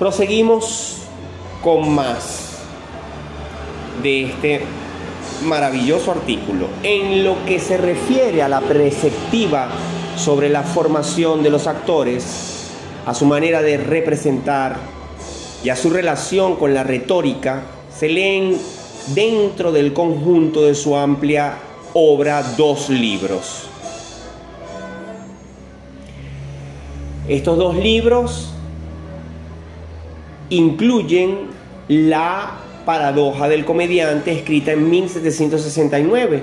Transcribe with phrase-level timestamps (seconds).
[0.00, 0.96] Proseguimos
[1.62, 2.62] con más
[4.02, 4.62] de este
[5.44, 6.68] maravilloso artículo.
[6.82, 9.68] En lo que se refiere a la preceptiva
[10.16, 12.70] sobre la formación de los actores,
[13.04, 14.78] a su manera de representar
[15.62, 17.64] y a su relación con la retórica,
[17.94, 18.56] se leen
[19.08, 21.58] dentro del conjunto de su amplia
[21.92, 23.64] obra dos libros.
[27.28, 28.54] Estos dos libros
[30.50, 31.48] incluyen
[31.88, 36.42] la paradoja del comediante escrita en 1769.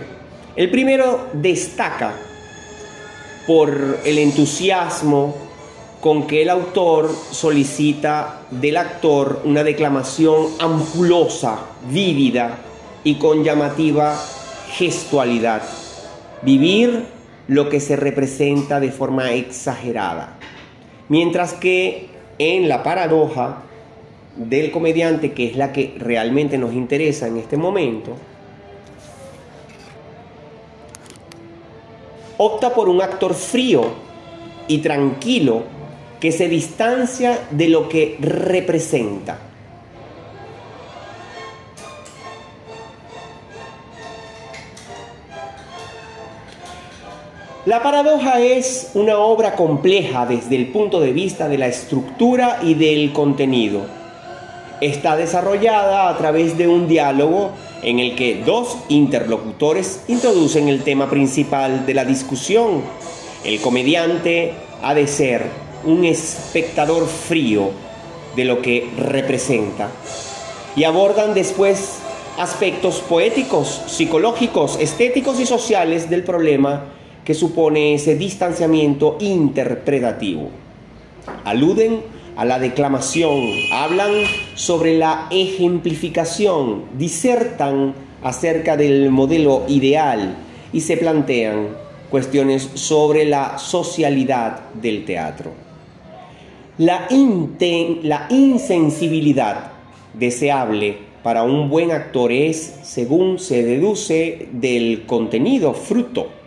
[0.56, 2.14] El primero destaca
[3.46, 5.36] por el entusiasmo
[6.02, 12.58] con que el autor solicita del actor una declamación ampulosa, vívida
[13.04, 14.18] y con llamativa
[14.72, 15.64] gestualidad.
[16.42, 17.06] Vivir
[17.48, 20.38] lo que se representa de forma exagerada.
[21.10, 23.64] Mientras que en la paradoja
[24.38, 28.16] del comediante, que es la que realmente nos interesa en este momento,
[32.38, 33.86] opta por un actor frío
[34.68, 35.64] y tranquilo
[36.20, 39.40] que se distancia de lo que representa.
[47.66, 52.76] La paradoja es una obra compleja desde el punto de vista de la estructura y
[52.76, 53.97] del contenido.
[54.82, 61.10] Está desarrollada a través de un diálogo en el que dos interlocutores introducen el tema
[61.10, 62.84] principal de la discusión.
[63.44, 65.46] El comediante ha de ser
[65.84, 67.72] un espectador frío
[68.36, 69.90] de lo que representa
[70.76, 71.98] y abordan después
[72.38, 76.86] aspectos poéticos, psicológicos, estéticos y sociales del problema
[77.26, 80.50] que supone ese distanciamiento interpretativo.
[81.44, 82.02] Aluden
[82.38, 84.12] a la declamación, hablan
[84.54, 90.38] sobre la ejemplificación, disertan acerca del modelo ideal
[90.72, 91.70] y se plantean
[92.12, 95.52] cuestiones sobre la socialidad del teatro.
[96.78, 97.08] La,
[98.04, 99.72] la insensibilidad
[100.14, 106.38] deseable para un buen actor es, según se deduce del contenido, fruto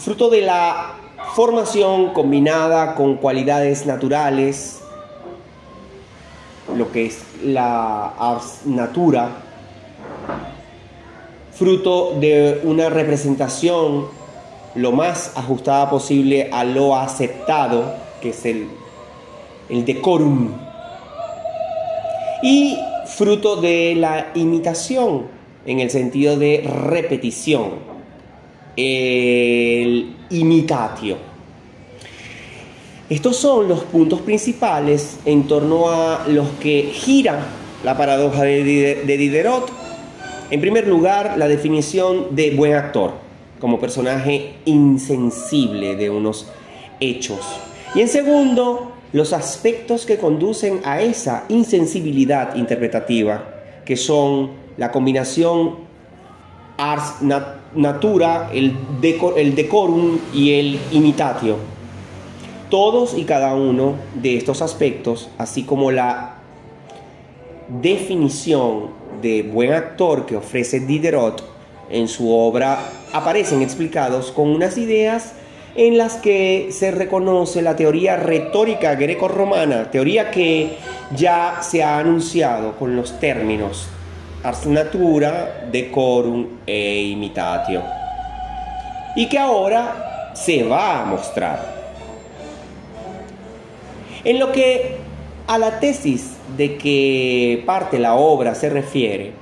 [0.00, 0.99] fruto de la
[1.40, 4.82] formación combinada con cualidades naturales,
[6.76, 9.30] lo que es la ars natura,
[11.50, 14.08] fruto de una representación
[14.74, 18.68] lo más ajustada posible a lo aceptado, que es el,
[19.70, 20.52] el decorum,
[22.42, 22.76] y
[23.06, 25.26] fruto de la imitación,
[25.64, 27.88] en el sentido de repetición
[28.76, 31.29] el imitatio.
[33.10, 37.40] Estos son los puntos principales en torno a los que gira
[37.82, 39.68] la paradoja de Diderot.
[40.52, 43.14] En primer lugar, la definición de buen actor
[43.58, 46.52] como personaje insensible de unos
[47.00, 47.40] hechos.
[47.96, 53.42] Y en segundo, los aspectos que conducen a esa insensibilidad interpretativa,
[53.84, 55.78] que son la combinación
[56.78, 58.76] ars nat natura, el,
[59.36, 61.69] el decorum y el imitatio.
[62.70, 66.36] Todos y cada uno de estos aspectos, así como la
[67.68, 71.42] definición de buen actor que ofrece Diderot
[71.90, 72.78] en su obra,
[73.12, 75.34] aparecen explicados con unas ideas
[75.74, 80.76] en las que se reconoce la teoría retórica greco-romana, teoría que
[81.16, 83.88] ya se ha anunciado con los términos
[84.42, 87.82] ars natura, decorum e imitatio.
[89.16, 91.79] Y que ahora se va a mostrar.
[94.22, 94.96] En lo que
[95.46, 99.32] a la tesis de que parte la obra se refiere,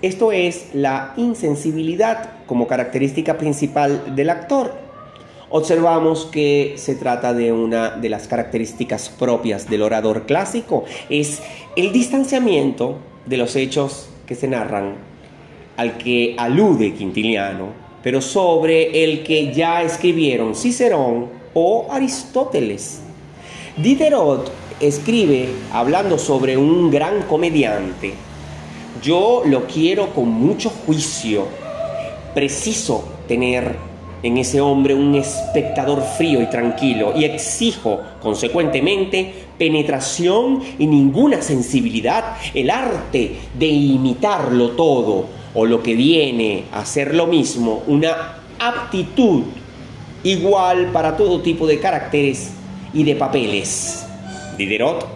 [0.00, 4.72] esto es la insensibilidad como característica principal del actor.
[5.50, 11.42] Observamos que se trata de una de las características propias del orador clásico, es
[11.76, 12.96] el distanciamiento
[13.26, 14.94] de los hechos que se narran,
[15.76, 17.66] al que alude Quintiliano,
[18.02, 23.02] pero sobre el que ya escribieron Cicerón o Aristóteles.
[23.76, 28.12] Diderot escribe hablando sobre un gran comediante.
[29.02, 31.46] Yo lo quiero con mucho juicio.
[32.34, 33.74] Preciso tener
[34.22, 42.36] en ese hombre un espectador frío y tranquilo y exijo, consecuentemente, penetración y ninguna sensibilidad,
[42.52, 45.24] el arte de imitarlo todo
[45.54, 49.44] o lo que viene a ser lo mismo, una aptitud
[50.24, 52.52] igual para todo tipo de caracteres
[52.92, 54.06] y de papeles.
[54.56, 55.06] Diderot.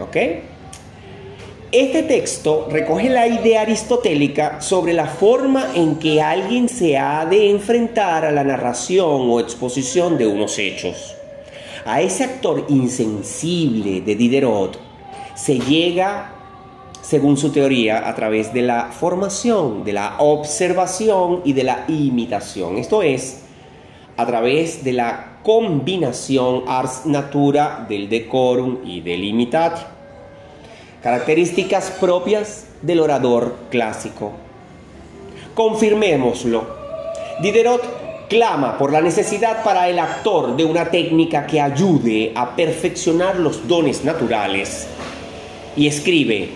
[0.00, 0.16] ¿Ok?
[1.70, 7.50] Este texto recoge la idea aristotélica sobre la forma en que alguien se ha de
[7.50, 11.14] enfrentar a la narración o exposición de unos hechos.
[11.84, 14.78] A ese actor insensible de Diderot
[15.34, 16.32] se llega,
[17.02, 22.78] según su teoría, a través de la formación, de la observación y de la imitación.
[22.78, 23.42] Esto es,
[24.18, 29.98] a través de la combinación ars natura del decorum y del imitatio
[31.02, 34.32] características propias del orador clásico.
[35.54, 36.66] Confirmémoslo.
[37.40, 43.36] Diderot clama por la necesidad para el actor de una técnica que ayude a perfeccionar
[43.36, 44.88] los dones naturales
[45.76, 46.50] y escribe,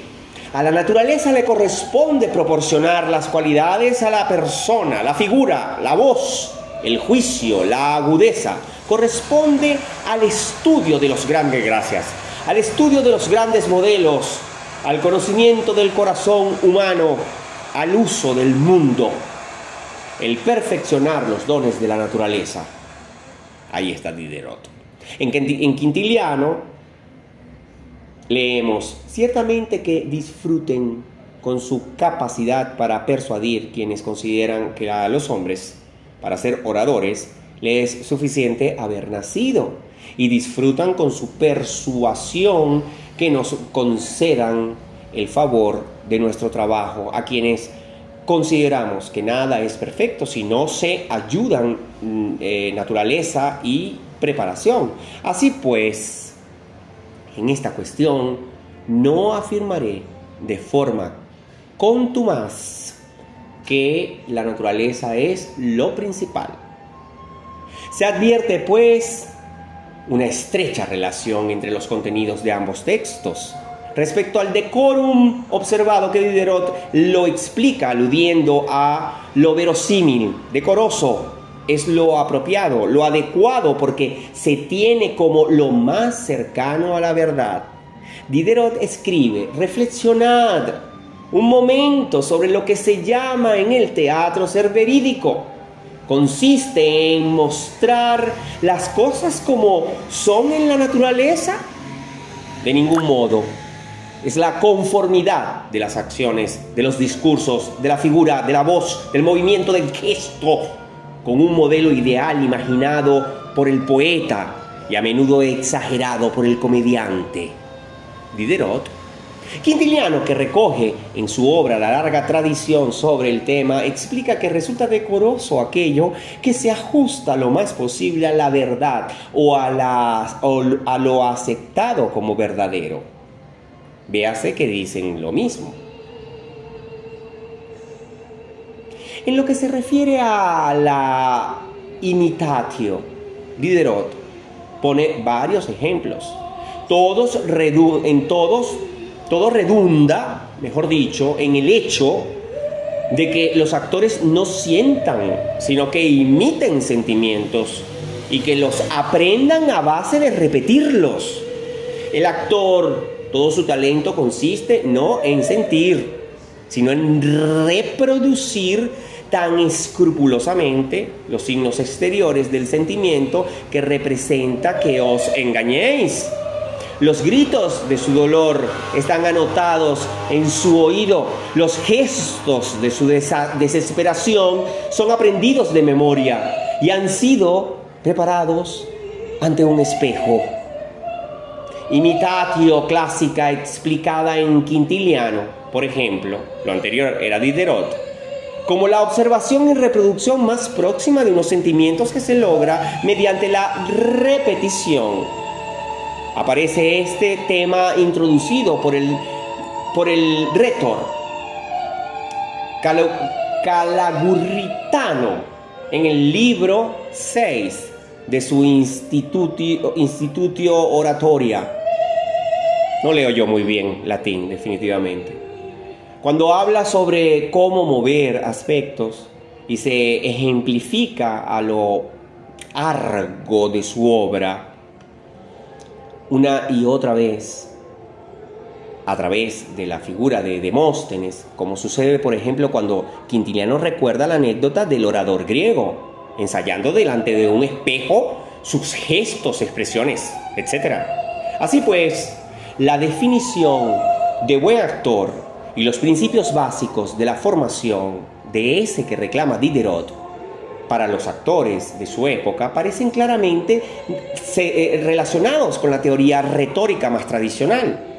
[0.52, 6.52] a la naturaleza le corresponde proporcionar las cualidades a la persona, la figura, la voz,
[6.82, 8.56] el juicio, la agudeza.
[8.88, 12.06] Corresponde al estudio de los grandes gracias
[12.46, 14.38] al estudio de los grandes modelos,
[14.84, 17.16] al conocimiento del corazón humano,
[17.74, 19.10] al uso del mundo,
[20.20, 22.64] el perfeccionar los dones de la naturaleza.
[23.70, 24.68] Ahí está Diderot.
[25.18, 26.58] En, Quintiliano
[28.28, 31.04] leemos, ciertamente que disfruten
[31.40, 35.78] con su capacidad para persuadir quienes consideran que a los hombres,
[36.22, 39.72] para ser oradores, les es suficiente haber nacido
[40.16, 42.82] y disfrutan con su persuasión
[43.18, 44.74] que nos concedan
[45.12, 47.70] el favor de nuestro trabajo a quienes
[48.24, 54.92] consideramos que nada es perfecto si no se ayudan mm, eh, naturaleza y preparación.
[55.22, 56.34] Así pues,
[57.36, 58.38] en esta cuestión
[58.88, 60.02] no afirmaré
[60.40, 61.14] de forma
[61.76, 62.81] contumaz
[63.66, 66.48] que la naturaleza es lo principal.
[67.90, 69.28] Se advierte pues
[70.08, 73.54] una estrecha relación entre los contenidos de ambos textos.
[73.94, 81.34] Respecto al decorum observado que Diderot lo explica aludiendo a lo verosímil, decoroso,
[81.68, 87.64] es lo apropiado, lo adecuado porque se tiene como lo más cercano a la verdad.
[88.28, 90.91] Diderot escribe, reflexionad
[91.32, 95.46] un momento sobre lo que se llama en el teatro ser verídico
[96.06, 101.56] consiste en mostrar las cosas como son en la naturaleza?
[102.62, 103.42] De ningún modo.
[104.22, 109.10] Es la conformidad de las acciones, de los discursos, de la figura, de la voz,
[109.12, 110.60] del movimiento, del gesto,
[111.24, 117.50] con un modelo ideal imaginado por el poeta y a menudo exagerado por el comediante.
[118.36, 119.01] Diderot
[119.62, 124.86] Quintiliano, que recoge en su obra la larga tradición sobre el tema, explica que resulta
[124.86, 132.10] decoroso aquello que se ajusta lo más posible a la verdad o a, lo aceptado
[132.12, 133.02] como verdadero.
[134.08, 135.72] Véase que dicen lo mismo.
[139.24, 141.58] En lo que se refiere a la
[142.00, 143.00] imitatio,
[143.58, 144.10] Diderot
[144.80, 146.28] pone varios ejemplos.
[146.88, 148.76] Todos en todos
[149.32, 152.22] todo redunda, mejor dicho, en el hecho
[153.12, 157.82] de que los actores no sientan, sino que imiten sentimientos
[158.30, 161.42] y que los aprendan a base de repetirlos.
[162.12, 166.10] El actor, todo su talento consiste no en sentir,
[166.68, 168.90] sino en reproducir
[169.30, 176.28] tan escrupulosamente los signos exteriores del sentimiento que representa que os engañéis.
[177.00, 181.26] Los gritos de su dolor están anotados en su oído.
[181.54, 188.86] Los gestos de su desesperación son aprendidos de memoria y han sido preparados
[189.40, 190.42] ante un espejo.
[191.90, 197.96] Imitatio clásica explicada en Quintiliano, por ejemplo, lo anterior era Diderot,
[198.66, 203.86] como la observación y reproducción más próxima de unos sentimientos que se logra mediante la
[203.88, 205.41] repetición
[206.34, 209.16] aparece este tema introducido por el,
[209.94, 210.98] por el retor
[213.64, 215.52] Calagurritano
[215.90, 217.92] en el libro 6
[218.26, 221.70] de su Institutio, Institutio Oratoria.
[223.04, 225.36] No leo yo muy bien latín, definitivamente.
[226.22, 229.28] Cuando habla sobre cómo mover aspectos
[229.68, 232.06] y se ejemplifica a lo
[232.74, 234.71] argo de su obra,
[236.32, 237.68] una y otra vez
[239.04, 244.36] a través de la figura de Demóstenes, como sucede por ejemplo cuando Quintiliano recuerda la
[244.36, 251.02] anécdota del orador griego, ensayando delante de un espejo sus gestos, expresiones, etc.
[251.60, 252.34] Así pues,
[252.78, 253.92] la definición
[254.46, 255.32] de buen actor
[255.76, 258.20] y los principios básicos de la formación
[258.54, 260.21] de ese que reclama Diderot
[260.88, 263.82] para los actores de su época parecen claramente
[264.56, 268.11] eh, relacionados con la teoría retórica más tradicional